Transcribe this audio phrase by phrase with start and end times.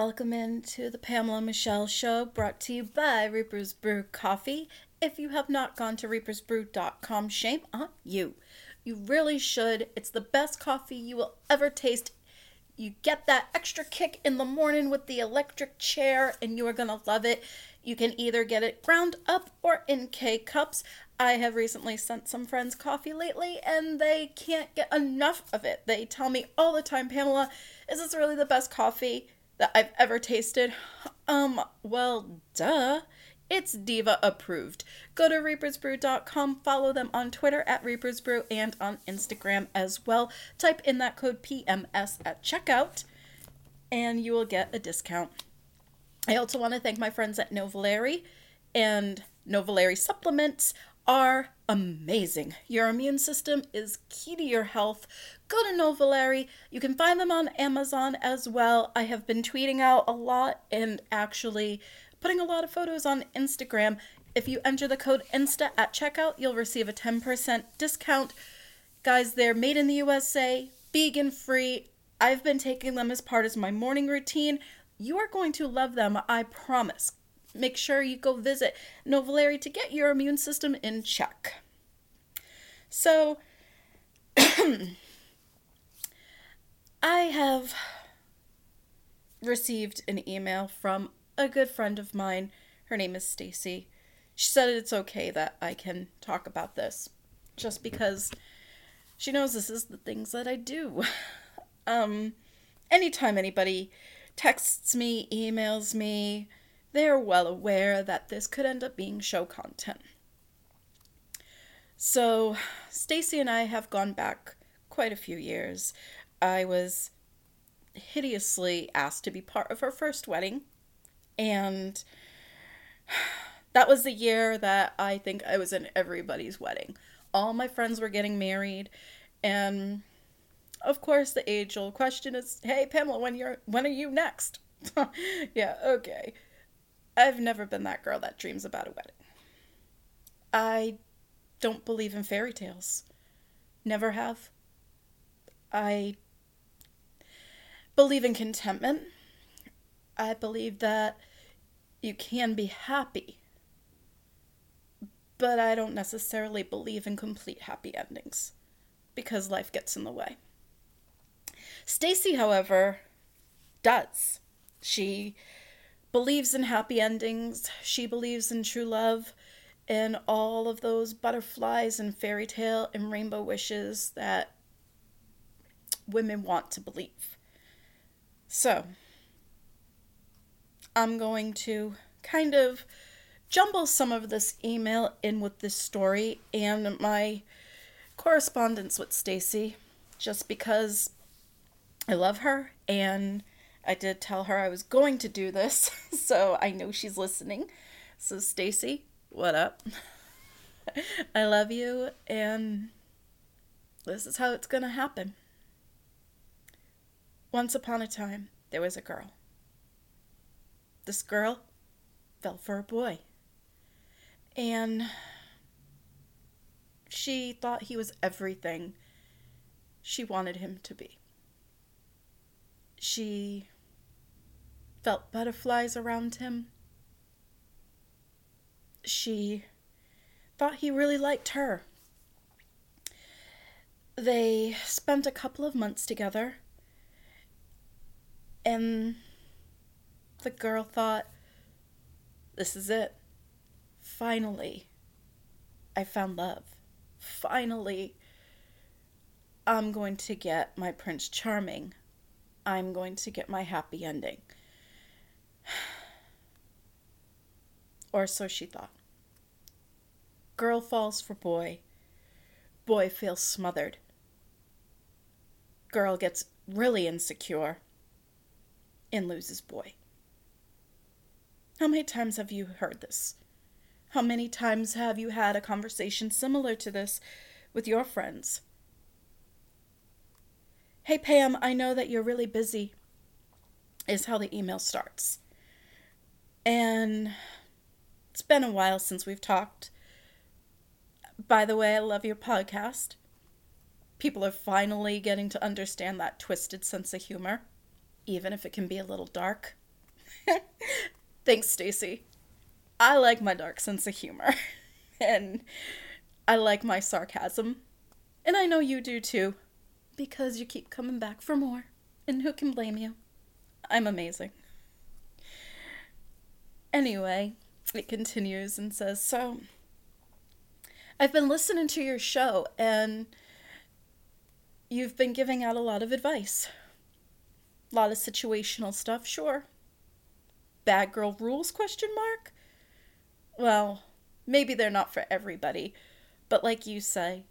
[0.00, 4.68] Welcome into the Pamela Michelle Show brought to you by Reaper's Brew Coffee.
[5.02, 8.34] If you have not gone to reapersbrew.com, shame on you.
[8.84, 9.88] You really should.
[9.96, 12.12] It's the best coffee you will ever taste.
[12.76, 16.72] You get that extra kick in the morning with the electric chair, and you are
[16.72, 17.42] going to love it.
[17.82, 20.84] You can either get it ground up or in K cups.
[21.18, 25.82] I have recently sent some friends coffee lately, and they can't get enough of it.
[25.86, 27.50] They tell me all the time, Pamela,
[27.90, 29.26] is this really the best coffee
[29.58, 30.72] that I've ever tasted?
[31.26, 33.00] Um, well, duh.
[33.50, 34.84] It's Diva approved.
[35.14, 40.30] Go to reapersbrew.com, follow them on Twitter at reapersbrew and on Instagram as well.
[40.58, 43.04] Type in that code PMS at checkout
[43.90, 45.30] and you will get a discount.
[46.26, 48.22] I also want to thank my friends at Novellary
[48.74, 50.74] and Novellary supplements
[51.08, 52.54] are amazing.
[52.68, 55.06] Your immune system is key to your health.
[55.48, 56.48] Go to Novellary.
[56.70, 58.92] You can find them on Amazon as well.
[58.94, 61.80] I have been tweeting out a lot and actually
[62.20, 63.96] putting a lot of photos on Instagram.
[64.34, 68.34] If you enter the code INSTA at checkout, you'll receive a 10% discount.
[69.02, 71.88] Guys, they're made in the USA, vegan free.
[72.20, 74.58] I've been taking them as part of my morning routine.
[74.98, 77.12] You are going to love them, I promise.
[77.54, 81.54] Make sure you go visit Novellary to get your immune system in check.
[82.90, 83.38] So,
[87.02, 87.74] I have
[89.42, 92.50] received an email from a good friend of mine.
[92.86, 93.88] Her name is Stacy.
[94.34, 97.10] She said it's okay that I can talk about this
[97.56, 98.30] just because
[99.16, 101.02] she knows this is the things that I do.
[101.86, 102.34] um
[102.90, 103.90] anytime anybody
[104.36, 106.48] texts me, emails me,
[106.92, 110.00] they're well aware that this could end up being show content.
[111.96, 112.56] So,
[112.90, 114.56] Stacy and I have gone back
[114.88, 115.92] quite a few years.
[116.40, 117.10] I was
[117.94, 120.62] hideously asked to be part of her first wedding
[121.38, 122.02] and
[123.72, 126.96] that was the year that I think I was in everybody's wedding.
[127.32, 128.90] All my friends were getting married,
[129.42, 130.02] and
[130.80, 134.58] of course, the age old question is, "Hey, Pamela, when you're when are you next?"
[135.54, 136.32] yeah, okay.
[137.18, 139.12] I've never been that girl that dreams about a wedding.
[140.52, 140.98] I
[141.60, 143.02] don't believe in fairy tales.
[143.84, 144.50] Never have.
[145.72, 146.14] I
[147.96, 149.02] believe in contentment.
[150.16, 151.18] I believe that
[152.00, 153.38] you can be happy.
[155.38, 158.52] But I don't necessarily believe in complete happy endings
[159.16, 160.36] because life gets in the way.
[161.84, 163.00] Stacy, however,
[163.82, 164.38] does.
[164.80, 165.34] She
[166.12, 167.70] believes in happy endings.
[167.82, 169.32] She believes in true love
[169.86, 174.52] and all of those butterflies and fairy tale and rainbow wishes that
[176.06, 177.38] women want to believe.
[178.46, 178.84] So,
[180.94, 182.84] I'm going to kind of
[183.48, 187.42] jumble some of this email in with this story and my
[188.16, 189.76] correspondence with Stacy
[190.18, 191.10] just because
[192.08, 193.42] I love her and
[193.88, 197.70] I did tell her I was going to do this, so I know she's listening.
[198.18, 199.82] So Stacy, what up?
[201.34, 202.90] I love you and
[204.04, 205.32] this is how it's going to happen.
[207.50, 209.32] Once upon a time, there was a girl.
[211.06, 211.60] This girl
[212.42, 213.20] fell for a boy.
[214.54, 215.04] And
[217.08, 218.92] she thought he was everything
[220.02, 221.16] she wanted him to be.
[222.98, 223.68] She
[225.08, 226.66] felt butterflies around him.
[229.06, 229.64] She
[230.58, 231.80] thought he really liked her.
[234.16, 236.56] They spent a couple of months together,
[238.66, 239.16] and
[240.42, 241.24] the girl thought,
[242.56, 243.14] this is it.
[244.02, 244.88] Finally,
[245.96, 246.64] I found love.
[247.16, 248.14] Finally,
[249.66, 251.94] I'm going to get my Prince Charming.
[252.66, 254.42] I'm going to get my happy ending.
[258.12, 258.90] Or so she thought.
[260.56, 261.80] Girl falls for boy.
[262.86, 263.98] Boy feels smothered.
[265.92, 267.78] Girl gets really insecure
[269.12, 269.94] and loses boy.
[271.78, 273.36] How many times have you heard this?
[274.10, 277.20] How many times have you had a conversation similar to this
[277.72, 278.62] with your friends?
[281.04, 282.92] Hey, Pam, I know that you're really busy,
[284.06, 285.38] is how the email starts.
[286.66, 287.32] And
[288.38, 289.90] it's been a while since we've talked.
[291.48, 293.16] By the way, I love your podcast.
[294.20, 297.62] People are finally getting to understand that twisted sense of humor.
[298.26, 299.76] even if it can be a little dark.
[301.44, 302.22] Thanks, Stacy.
[303.00, 304.54] I like my dark sense of humor.
[305.20, 305.62] and
[306.46, 307.78] I like my sarcasm.
[308.44, 309.54] And I know you do too.
[310.14, 311.86] Because you keep coming back for more.
[312.28, 313.16] And who can blame you?
[313.90, 314.52] I'm amazing.
[316.92, 317.56] Anyway,
[317.94, 319.60] it continues and says, So,
[321.20, 323.26] I've been listening to your show and
[324.88, 326.68] you've been giving out a lot of advice.
[327.92, 329.64] A lot of situational stuff, sure.
[330.84, 332.52] Bad girl rules question mark?
[333.58, 334.04] Well,
[334.46, 335.94] maybe they're not for everybody,
[336.48, 337.44] but like you say,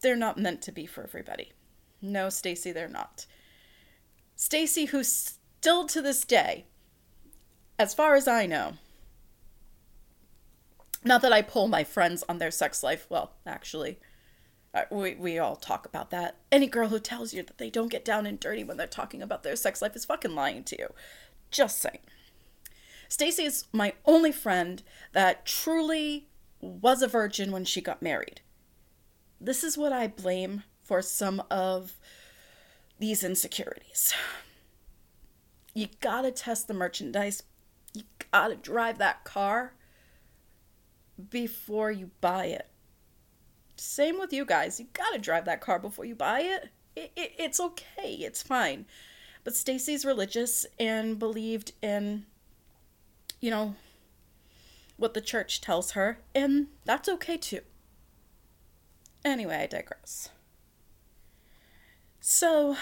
[0.00, 1.52] they're not meant to be for everybody.
[2.00, 3.26] No, Stacy, they're not.
[4.34, 6.66] Stacy, who still to this day,
[7.78, 8.74] as far as I know,
[11.04, 13.06] not that I pull my friends on their sex life.
[13.08, 13.98] Well, actually,
[14.90, 16.36] we, we all talk about that.
[16.52, 19.22] Any girl who tells you that they don't get down and dirty when they're talking
[19.22, 20.88] about their sex life is fucking lying to you.
[21.50, 22.00] Just saying.
[23.08, 24.82] Stacy is my only friend
[25.12, 26.28] that truly
[26.60, 28.40] was a virgin when she got married.
[29.40, 31.94] This is what I blame for some of
[32.98, 34.14] these insecurities.
[35.74, 37.42] You gotta test the merchandise.
[37.92, 38.02] You
[38.32, 39.74] gotta drive that car
[41.30, 42.68] before you buy it.
[43.76, 44.80] Same with you guys.
[44.80, 46.70] You gotta drive that car before you buy it.
[46.94, 48.12] it, it it's okay.
[48.12, 48.86] It's fine.
[49.44, 52.24] But Stacy's religious and believed in,
[53.40, 53.76] you know,
[54.96, 57.60] what the church tells her, and that's okay too.
[59.24, 60.30] Anyway, I digress.
[62.20, 62.76] So,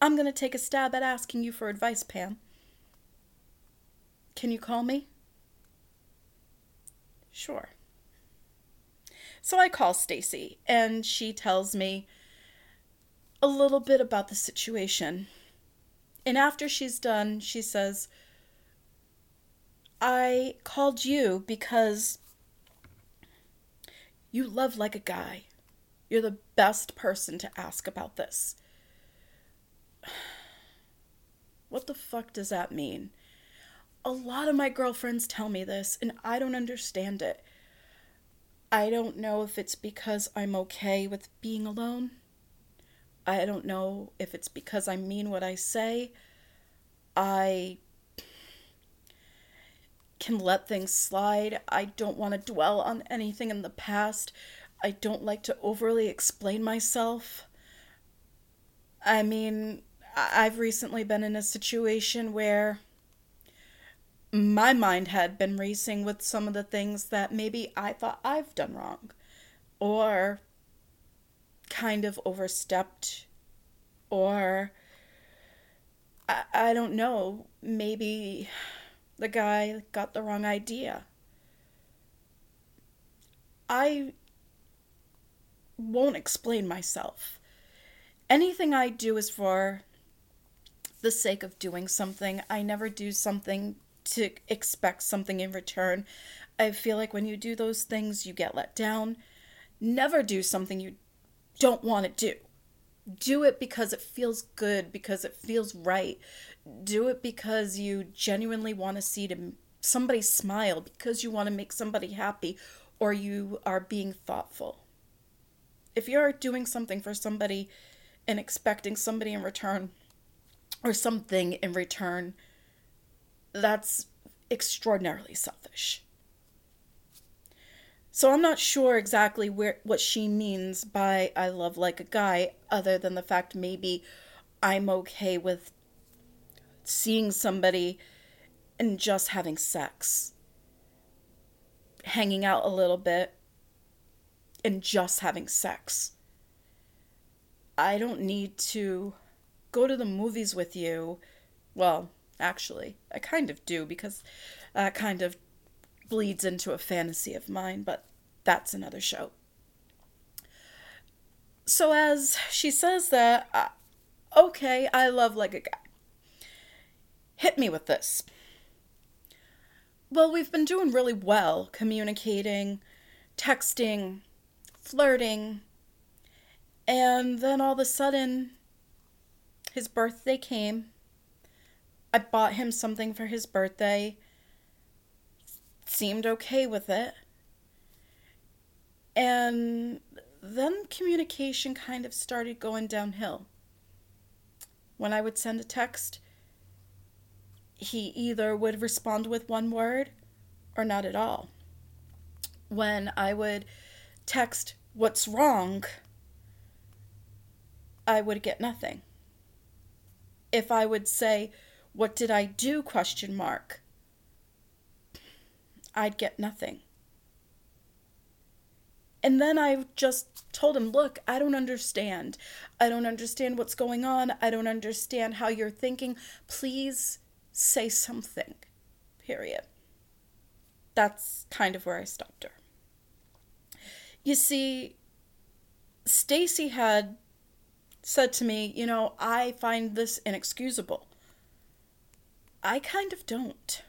[0.00, 2.38] I'm gonna take a stab at asking you for advice, Pam.
[4.34, 5.08] Can you call me?
[7.38, 7.68] Sure.
[9.42, 12.08] So I call Stacy and she tells me
[13.40, 15.28] a little bit about the situation.
[16.26, 18.08] And after she's done, she says,
[20.00, 22.18] I called you because
[24.32, 25.44] you love like a guy.
[26.10, 28.56] You're the best person to ask about this.
[31.68, 33.10] What the fuck does that mean?
[34.08, 37.44] A lot of my girlfriends tell me this, and I don't understand it.
[38.72, 42.12] I don't know if it's because I'm okay with being alone.
[43.26, 46.12] I don't know if it's because I mean what I say.
[47.14, 47.76] I
[50.18, 51.60] can let things slide.
[51.68, 54.32] I don't want to dwell on anything in the past.
[54.82, 57.44] I don't like to overly explain myself.
[59.04, 59.82] I mean,
[60.16, 62.80] I've recently been in a situation where
[64.32, 68.54] my mind had been racing with some of the things that maybe I thought I've
[68.54, 69.10] done wrong
[69.80, 70.40] or
[71.70, 73.26] kind of overstepped
[74.10, 74.72] or
[76.28, 78.48] I, I don't know, maybe
[79.18, 81.04] the guy got the wrong idea.
[83.68, 84.12] I
[85.76, 87.38] won't explain myself.
[88.28, 89.82] Anything I do is for
[91.00, 92.42] the sake of doing something.
[92.50, 93.76] I never do something
[94.12, 96.06] to expect something in return.
[96.58, 99.16] I feel like when you do those things, you get let down.
[99.80, 100.94] Never do something you
[101.58, 102.38] don't want to do.
[103.20, 106.18] Do it because it feels good, because it feels right.
[106.84, 109.28] Do it because you genuinely want to see
[109.80, 112.58] somebody smile, because you want to make somebody happy,
[112.98, 114.80] or you are being thoughtful.
[115.94, 117.68] If you're doing something for somebody
[118.26, 119.90] and expecting somebody in return,
[120.84, 122.34] or something in return,
[123.62, 124.06] that's
[124.50, 126.02] extraordinarily selfish.
[128.10, 132.52] So I'm not sure exactly where what she means by I love like a guy
[132.70, 134.02] other than the fact maybe
[134.62, 135.70] I'm okay with
[136.82, 137.98] seeing somebody
[138.78, 140.32] and just having sex.
[142.04, 143.34] Hanging out a little bit
[144.64, 146.12] and just having sex.
[147.76, 149.14] I don't need to
[149.70, 151.18] go to the movies with you.
[151.74, 152.96] Well, actually.
[153.12, 154.22] I kind of do because
[154.74, 155.36] that kind of
[156.08, 158.04] bleeds into a fantasy of mine, but
[158.44, 159.30] that's another show.
[161.66, 163.68] So, as she says that, uh,
[164.36, 165.78] okay, I love like a guy.
[167.36, 168.22] Hit me with this.
[170.10, 172.80] Well, we've been doing really well communicating,
[173.36, 174.20] texting,
[174.80, 175.60] flirting,
[176.86, 178.52] and then all of a sudden,
[179.72, 180.86] his birthday came
[182.12, 184.16] I bought him something for his birthday.
[185.86, 187.14] Seemed okay with it.
[189.14, 190.00] And
[190.42, 193.46] then communication kind of started going downhill.
[194.96, 196.18] when I would send a text,
[197.74, 200.10] he either would respond with one word
[200.76, 201.48] or not at all.
[202.68, 203.64] When I would
[204.26, 205.84] text, What's wrong?
[208.04, 209.02] I would get nothing.
[210.50, 211.52] If I would say,
[211.92, 212.82] What did I do?
[212.82, 213.80] question mark.
[215.94, 216.80] I'd get nothing.
[219.22, 222.38] And then I just told him, Look, I don't understand.
[222.80, 224.32] I don't understand what's going on.
[224.40, 226.16] I don't understand how you're thinking.
[226.46, 227.18] Please
[227.52, 228.54] say something.
[229.24, 229.62] Period.
[230.94, 232.50] That's kind of where I stopped her.
[234.24, 234.96] You see,
[236.04, 237.16] Stacy had
[238.02, 241.06] said to me, You know, I find this inexcusable.
[242.62, 243.82] I kind of don't.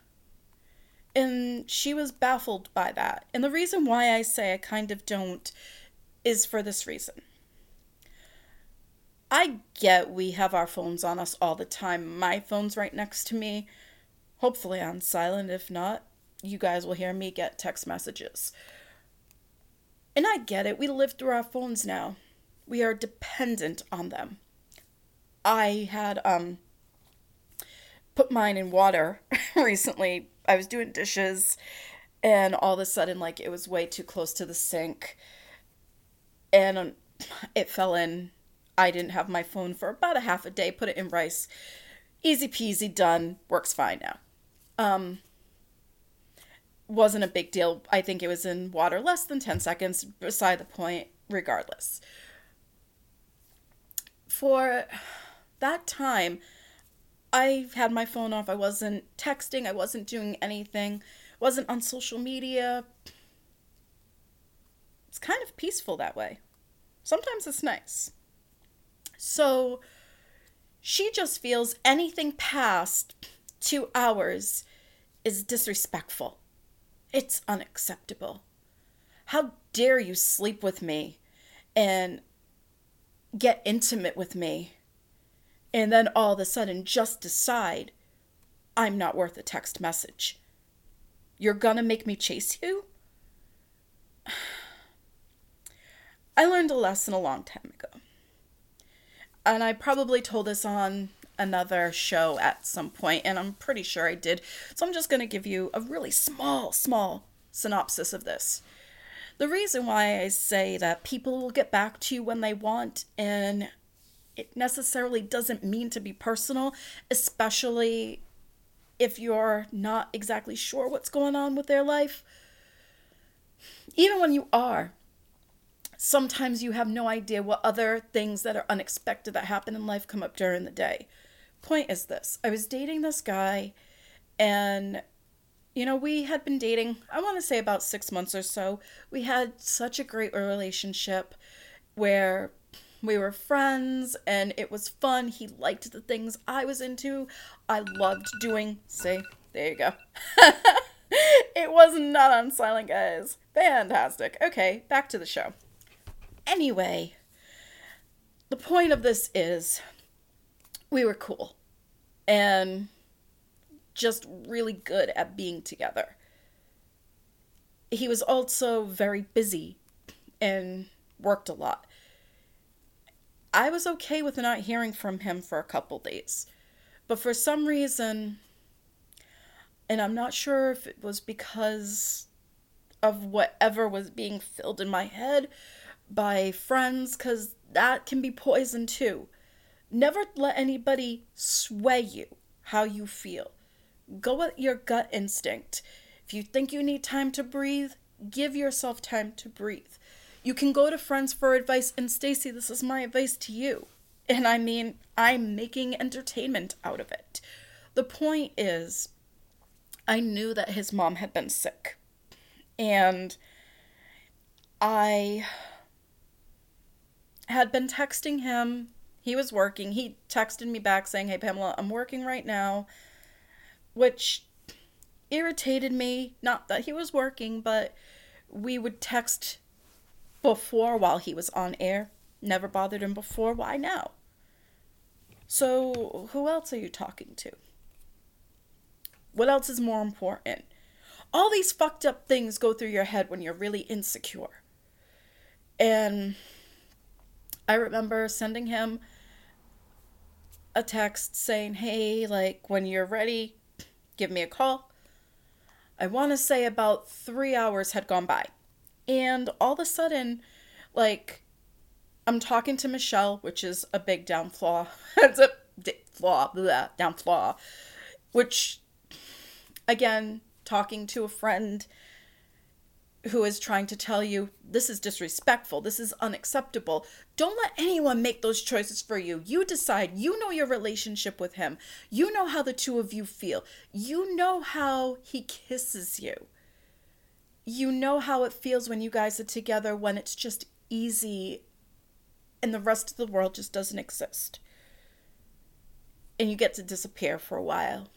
[1.16, 3.26] And she was baffled by that.
[3.34, 5.52] And the reason why I say I kind of don't
[6.24, 7.22] is for this reason.
[9.32, 12.18] I get we have our phones on us all the time.
[12.18, 13.68] My phone's right next to me,
[14.38, 15.52] hopefully on silent.
[15.52, 16.04] If not,
[16.42, 18.52] you guys will hear me get text messages.
[20.16, 20.80] And I get it.
[20.80, 22.16] We live through our phones now.
[22.68, 24.38] We are dependent on them.
[25.46, 26.58] I had um
[28.20, 29.22] put mine in water
[29.56, 30.30] recently.
[30.46, 31.56] I was doing dishes
[32.22, 35.16] and all of a sudden like it was way too close to the sink
[36.52, 36.92] and um,
[37.56, 38.32] it fell in.
[38.78, 40.70] I didn't have my phone for about a half a day.
[40.70, 41.48] Put it in rice.
[42.22, 43.38] Easy peasy done.
[43.48, 44.18] Works fine now.
[44.78, 45.20] Um
[46.90, 47.84] wasn't a big deal.
[47.90, 52.02] I think it was in water less than 10 seconds, beside the point, regardless.
[54.28, 54.86] For
[55.60, 56.40] that time,
[57.32, 58.50] I had my phone off.
[58.50, 61.04] I wasn't texting, I wasn't doing anything,
[61.40, 62.86] wasn't on social media.
[65.08, 66.40] It's kind of peaceful that way.
[67.04, 68.12] Sometimes it's nice.
[69.18, 69.82] So
[70.80, 73.16] she just feels anything past
[73.60, 74.64] two hours
[75.24, 76.40] is disrespectful.
[77.12, 78.44] It's unacceptable.
[79.26, 81.20] How dare you sleep with me
[81.76, 82.22] and
[83.38, 84.74] get intimate with me
[85.74, 87.92] and then all of a sudden just decide
[88.76, 90.40] I'm not worth a text message?
[91.38, 92.86] You're gonna make me chase you?
[96.38, 98.00] I learned a lesson a long time ago.
[99.46, 101.10] And I probably told this on
[101.40, 104.42] another show at some point, and I'm pretty sure I did.
[104.76, 108.62] So I'm just going to give you a really small, small synopsis of this.
[109.38, 113.06] The reason why I say that people will get back to you when they want,
[113.18, 113.70] and
[114.40, 116.74] it necessarily doesn't mean to be personal,
[117.12, 118.22] especially
[118.98, 122.24] if you're not exactly sure what's going on with their life.
[123.96, 124.94] Even when you are,
[125.98, 130.08] sometimes you have no idea what other things that are unexpected that happen in life
[130.08, 131.08] come up during the day
[131.62, 133.74] point is this I was dating this guy,
[134.38, 135.02] and
[135.76, 138.80] you know, we had been dating, I want to say about six months or so.
[139.12, 141.36] We had such a great relationship
[141.96, 142.52] where
[143.02, 145.30] we were friends and it was fun.
[145.30, 147.28] He liked the things I was into.
[147.68, 149.20] I loved doing, see,
[149.54, 149.94] there you go.
[151.56, 153.38] it was not on silent, guys.
[153.54, 154.38] Fantastic.
[154.42, 155.54] Okay, back to the show.
[156.46, 157.16] Anyway,
[158.50, 159.82] the point of this is
[160.90, 161.56] we were cool
[162.28, 162.88] and
[163.94, 166.16] just really good at being together.
[167.92, 169.78] He was also very busy
[170.42, 170.88] and
[171.20, 171.86] worked a lot.
[173.54, 176.46] I was okay with not hearing from him for a couple days.
[177.08, 178.40] But for some reason,
[179.90, 182.28] and I'm not sure if it was because
[183.02, 185.48] of whatever was being filled in my head
[186.10, 189.28] by friends, because that can be poison too.
[189.90, 192.26] Never let anybody sway you
[192.62, 193.52] how you feel.
[194.22, 195.82] Go with your gut instinct.
[196.28, 197.94] If you think you need time to breathe,
[198.30, 199.94] give yourself time to breathe.
[200.50, 203.86] You can go to friends for advice, and Stacy, this is my advice to you.
[204.28, 207.40] And I mean, I'm making entertainment out of it.
[207.94, 209.10] The point is,
[210.08, 212.00] I knew that his mom had been sick.
[212.80, 213.38] And
[214.82, 215.46] I
[217.48, 218.88] had been texting him
[219.22, 219.92] he was working.
[219.92, 222.88] He texted me back saying, Hey, Pamela, I'm working right now,
[223.94, 224.48] which
[225.30, 226.38] irritated me.
[226.42, 227.94] Not that he was working, but
[228.50, 229.60] we would text
[230.42, 232.12] before while he was on air.
[232.42, 233.54] Never bothered him before.
[233.54, 234.12] Why now?
[235.48, 237.52] So, who else are you talking to?
[239.34, 240.66] What else is more important?
[241.34, 244.62] All these fucked up things go through your head when you're really insecure.
[245.80, 246.36] And
[247.68, 249.00] I remember sending him
[250.76, 253.56] a text saying, hey, like when you're ready,
[254.18, 254.92] give me a call.
[256.00, 258.46] I want to say about three hours had gone by.
[259.10, 260.42] And all of a sudden,
[260.94, 261.42] like,
[262.28, 264.86] I'm talking to Michelle, which is a big down flaw.
[265.18, 265.50] it's a
[266.14, 267.56] flaw, blah, down flaw.
[268.34, 268.82] Which,
[269.88, 271.88] again, talking to a friend
[273.32, 277.04] who is trying to tell you this is disrespectful, this is unacceptable.
[277.36, 279.42] Don't let anyone make those choices for you.
[279.44, 280.12] You decide.
[280.20, 281.80] You know your relationship with him.
[282.12, 283.64] You know how the two of you feel.
[283.92, 286.46] You know how he kisses you.
[287.72, 291.62] You know how it feels when you guys are together when it's just easy
[292.64, 294.60] and the rest of the world just doesn't exist.
[296.40, 298.08] And you get to disappear for a while.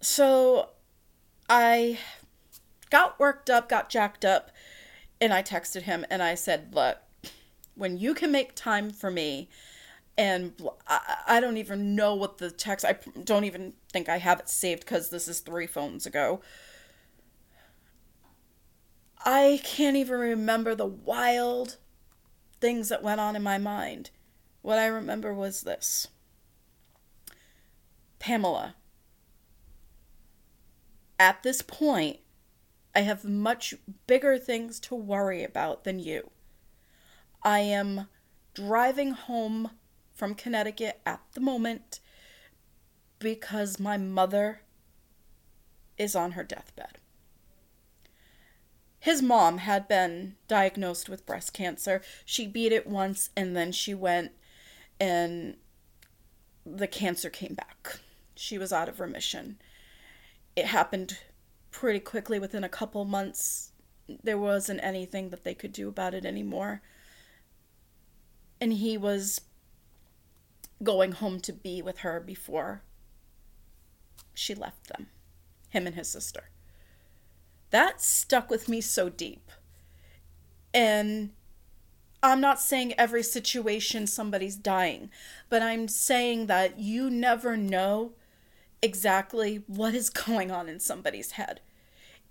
[0.00, 0.70] So
[1.48, 1.98] I
[2.90, 4.52] got worked up, got jacked up,
[5.20, 6.98] and I texted him and I said, Look,
[7.74, 9.48] when you can make time for me,
[10.16, 10.52] and
[11.26, 14.82] I, don't even know what the text, I don't even think I have it saved
[14.82, 16.40] because this is three phones ago.
[19.24, 21.76] I can't even remember the wild
[22.60, 24.10] things that went on in my mind.
[24.62, 26.08] What I remember was this
[28.18, 28.76] Pamela,
[31.18, 32.18] at this point,
[32.94, 33.74] I have much
[34.06, 36.30] bigger things to worry about than you.
[37.42, 38.08] I am
[38.54, 39.70] driving home
[40.12, 42.00] from Connecticut at the moment
[43.18, 44.62] because my mother
[45.96, 46.98] is on her deathbed.
[49.02, 52.02] His mom had been diagnosed with breast cancer.
[52.24, 54.30] She beat it once and then she went
[55.00, 55.56] and
[56.64, 57.98] the cancer came back.
[58.36, 59.58] She was out of remission.
[60.54, 61.18] It happened
[61.72, 63.72] pretty quickly within a couple months
[64.22, 66.80] there wasn't anything that they could do about it anymore
[68.60, 69.40] and he was
[70.80, 72.82] going home to be with her before
[74.32, 75.08] she left them
[75.70, 76.51] him and his sister
[77.72, 79.50] that stuck with me so deep
[80.72, 81.30] and
[82.22, 85.10] I'm not saying every situation somebody's dying,
[85.48, 88.12] but I'm saying that you never know
[88.80, 91.60] exactly what is going on in somebody's head.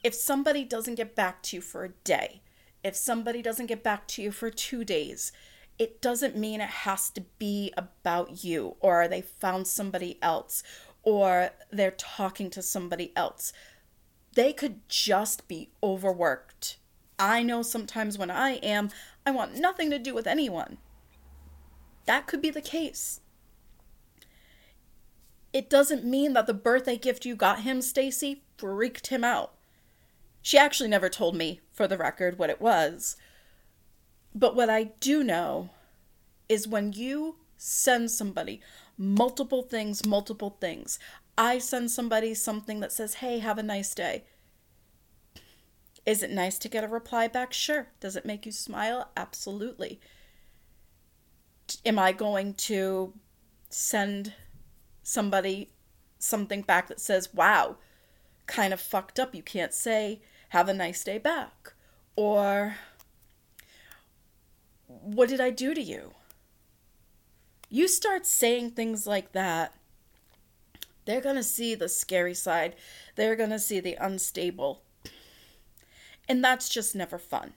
[0.04, 2.42] If somebody doesn't get back to you for a day,
[2.84, 5.32] if somebody doesn't get back to you for two days,
[5.78, 10.64] it doesn't mean it has to be about you or they found somebody else
[11.04, 13.52] or they're talking to somebody else.
[14.34, 16.78] They could just be overworked.
[17.20, 18.90] I know sometimes when I am,
[19.26, 20.78] I want nothing to do with anyone.
[22.06, 23.22] That could be the case
[25.54, 29.54] it doesn't mean that the birthday gift you got him, Stacy, freaked him out.
[30.42, 33.18] She actually never told me, for the record, what it was.
[34.34, 35.70] But what I do know
[36.48, 38.62] is when you send somebody
[38.98, 40.98] multiple things, multiple things,
[41.42, 44.26] I send somebody something that says, hey, have a nice day.
[46.06, 47.52] Is it nice to get a reply back?
[47.52, 47.88] Sure.
[48.00, 49.10] Does it make you smile?
[49.18, 50.00] Absolutely.
[51.84, 53.14] Am I going to
[53.70, 54.36] send
[55.02, 55.72] somebody
[56.20, 57.78] something back that says, wow,
[58.46, 59.34] kind of fucked up.
[59.34, 61.74] You can't say, have a nice day back.
[62.16, 62.76] Or,
[64.86, 66.12] what did I do to you?
[67.68, 69.74] You start saying things like that,
[71.12, 72.74] they're going to see the scary side.
[73.18, 74.82] They're going to see the unstable.
[76.30, 77.52] And that's just never fun.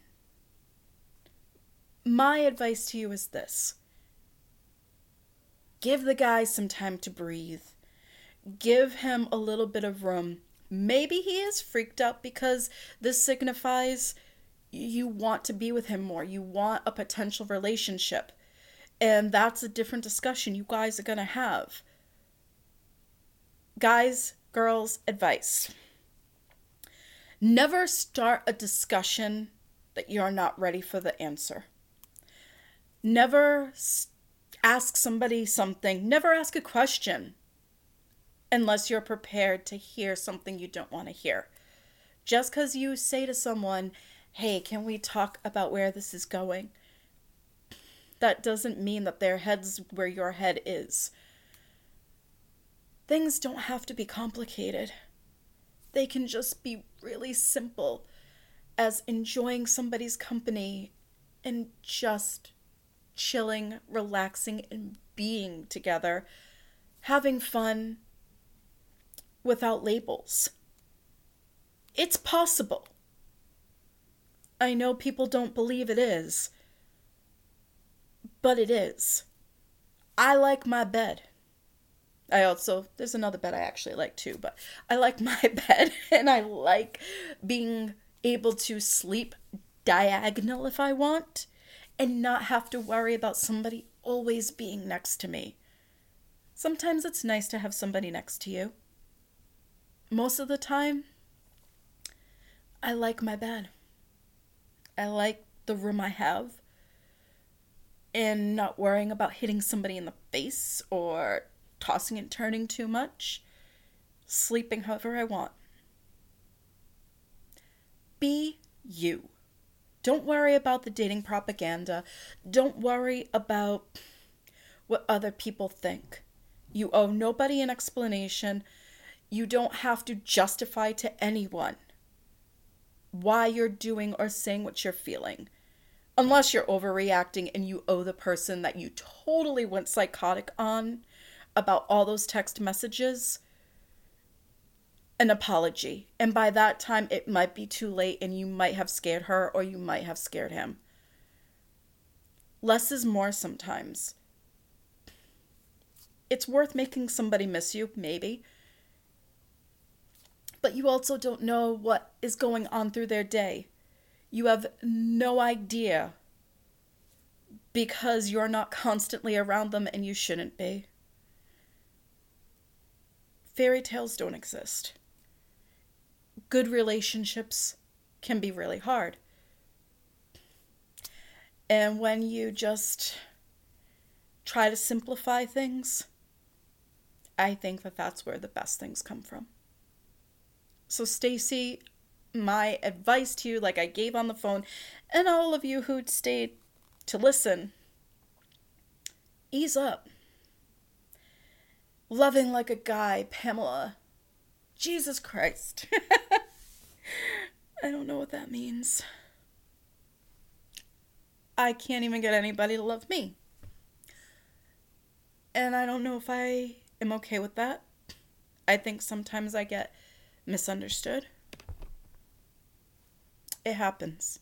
[2.05, 3.75] My advice to you is this
[5.81, 7.63] Give the guy some time to breathe.
[8.59, 10.39] Give him a little bit of room.
[10.69, 14.17] Maybe he is freaked out because this signifies
[14.73, 16.25] you want to be with him more.
[16.25, 18.33] You want a potential relationship.
[19.01, 21.83] And that's a different discussion you guys are going to have.
[23.79, 25.73] Guys, girls, advice.
[27.41, 29.49] Never start a discussion
[29.95, 31.65] that you're not ready for the answer.
[33.03, 33.73] Never
[34.63, 37.35] ask somebody something, never ask a question
[38.53, 41.49] unless you're prepared to hear something you don't want to hear.
[42.25, 43.91] Just because you say to someone,
[44.33, 46.71] hey, can we talk about where this is going?
[48.21, 51.11] That doesn't mean that their head's where your head is.
[53.07, 54.93] Things don't have to be complicated.
[55.93, 58.07] They can just be really simple
[58.77, 60.93] as enjoying somebody's company
[61.45, 62.53] and just
[63.15, 66.27] chilling, relaxing, and being together,
[67.03, 67.99] having fun
[69.43, 70.51] without labels.
[71.95, 72.89] It's possible.
[74.61, 76.51] I know people don't believe it is,
[78.41, 79.25] but it is.
[80.17, 81.23] I like my bed.
[82.33, 84.59] I also, there's another bed I actually like too, but
[84.89, 87.01] I like my bed and I like
[87.45, 89.35] being able to sleep
[89.85, 91.47] diagonal if I want
[91.99, 95.57] and not have to worry about somebody always being next to me.
[96.55, 98.73] Sometimes it's nice to have somebody next to you.
[100.11, 101.05] Most of the time,
[102.83, 103.69] I like my bed.
[104.97, 106.61] I like the room I have
[108.15, 111.43] and not worrying about hitting somebody in the face or
[111.85, 113.43] tossing and turning too much,
[114.27, 115.53] sleeping however I want.
[118.21, 119.29] Be you.
[120.03, 122.05] Don't worry about the dating propaganda.
[122.49, 123.87] Don't worry about
[124.87, 126.23] what other people think.
[126.73, 128.65] You owe nobody an explanation.
[129.31, 131.77] You don't have to justify to anyone
[133.11, 135.49] why you're doing or saying what you're feeling.
[136.19, 141.01] Unless you're overreacting and you owe the person that you totally went psychotic on
[141.57, 143.39] about all those text messages
[145.19, 146.09] an apology.
[146.19, 149.51] And by that time, it might be too late and you might have scared her
[149.55, 150.79] or you might have scared him.
[152.63, 154.15] Less is more sometimes.
[156.31, 158.43] It's worth making somebody miss you, maybe.
[160.63, 163.67] But you also don't know what is going on through their day.
[164.31, 166.15] You have no idea
[167.73, 170.87] because you're not constantly around them and you shouldn't be.
[173.55, 174.95] Fairy tales don't exist
[176.49, 177.77] good relationships
[178.21, 179.17] can be really hard.
[181.69, 183.17] And when you just
[184.45, 186.05] try to simplify things,
[187.39, 189.47] I think that that's where the best things come from.
[190.87, 191.81] So, Stacy,
[192.33, 194.65] my advice to you, like I gave on the phone,
[195.13, 196.53] and all of you who'd stayed
[197.07, 197.73] to listen,
[199.51, 200.09] ease up.
[202.15, 203.97] Loving like a guy, Pamela.
[204.77, 205.87] Jesus Christ.
[207.83, 209.03] I don't know what that means.
[211.59, 213.35] I can't even get anybody to love me.
[215.57, 217.83] And I don't know if I am okay with that.
[218.69, 219.93] I think sometimes I get
[220.47, 221.27] misunderstood.
[223.65, 224.39] It happens.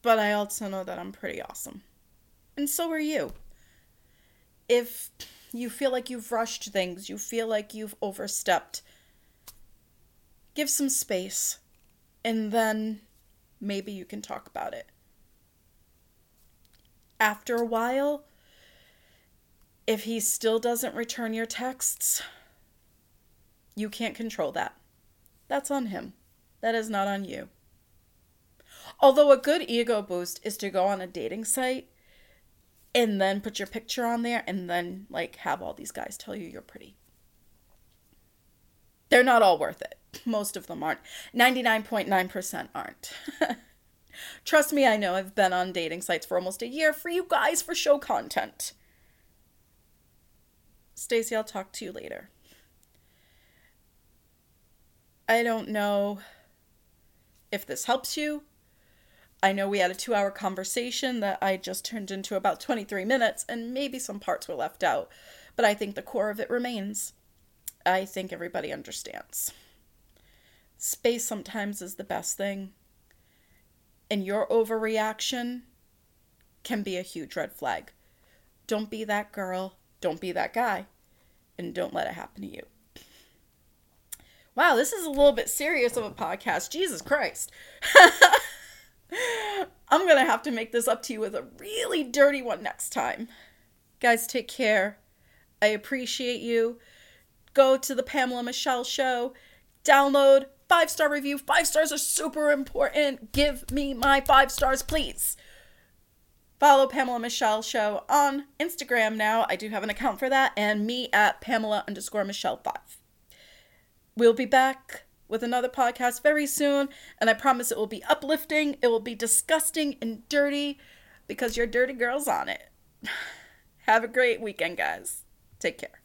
[0.00, 1.82] But I also know that I'm pretty awesome.
[2.56, 3.32] And so are you.
[4.68, 5.10] If
[5.54, 8.82] you feel like you've rushed things, you feel like you've overstepped,
[10.54, 11.58] give some space,
[12.24, 13.00] and then
[13.60, 14.86] maybe you can talk about it.
[17.20, 18.24] After a while,
[19.86, 22.20] if he still doesn't return your texts,
[23.76, 24.74] you can't control that.
[25.46, 26.14] That's on him.
[26.62, 27.48] That is not on you.
[28.98, 31.88] Although a good ego boost is to go on a dating site
[32.94, 36.36] and then put your picture on there and then like have all these guys tell
[36.36, 36.96] you you're pretty.
[39.10, 39.98] They're not all worth it.
[40.24, 41.00] Most of them aren't.
[41.34, 43.12] 99.9% aren't.
[44.44, 47.26] Trust me, I know I've been on dating sites for almost a year for you
[47.28, 48.72] guys for show content.
[50.94, 52.30] Stacy, I'll talk to you later.
[55.28, 56.20] I don't know
[57.50, 58.42] if this helps you.
[59.44, 63.04] I know we had a two hour conversation that I just turned into about 23
[63.04, 65.10] minutes, and maybe some parts were left out,
[65.54, 67.12] but I think the core of it remains.
[67.84, 69.52] I think everybody understands.
[70.78, 72.72] Space sometimes is the best thing,
[74.10, 75.64] and your overreaction
[76.62, 77.92] can be a huge red flag.
[78.66, 80.86] Don't be that girl, don't be that guy,
[81.58, 82.62] and don't let it happen to you.
[84.54, 86.70] Wow, this is a little bit serious of a podcast.
[86.70, 87.52] Jesus Christ.
[89.88, 92.90] I'm to have to make this up to you with a really dirty one next
[92.90, 93.28] time.
[94.00, 94.98] Guys, take care.
[95.62, 96.78] I appreciate you.
[97.54, 99.32] Go to the Pamela Michelle Show,
[99.84, 101.38] download, five star review.
[101.38, 103.32] Five stars are super important.
[103.32, 105.36] Give me my five stars, please.
[106.58, 109.46] Follow Pamela Michelle Show on Instagram now.
[109.48, 112.74] I do have an account for that, and me at Pamela underscore Michelle 5.
[114.16, 118.76] We'll be back with another podcast very soon, and I promise it will be uplifting,
[118.82, 120.78] it will be disgusting and dirty
[121.26, 122.68] because your dirty girl's on it.
[123.86, 125.24] Have a great weekend, guys.
[125.58, 126.03] Take care.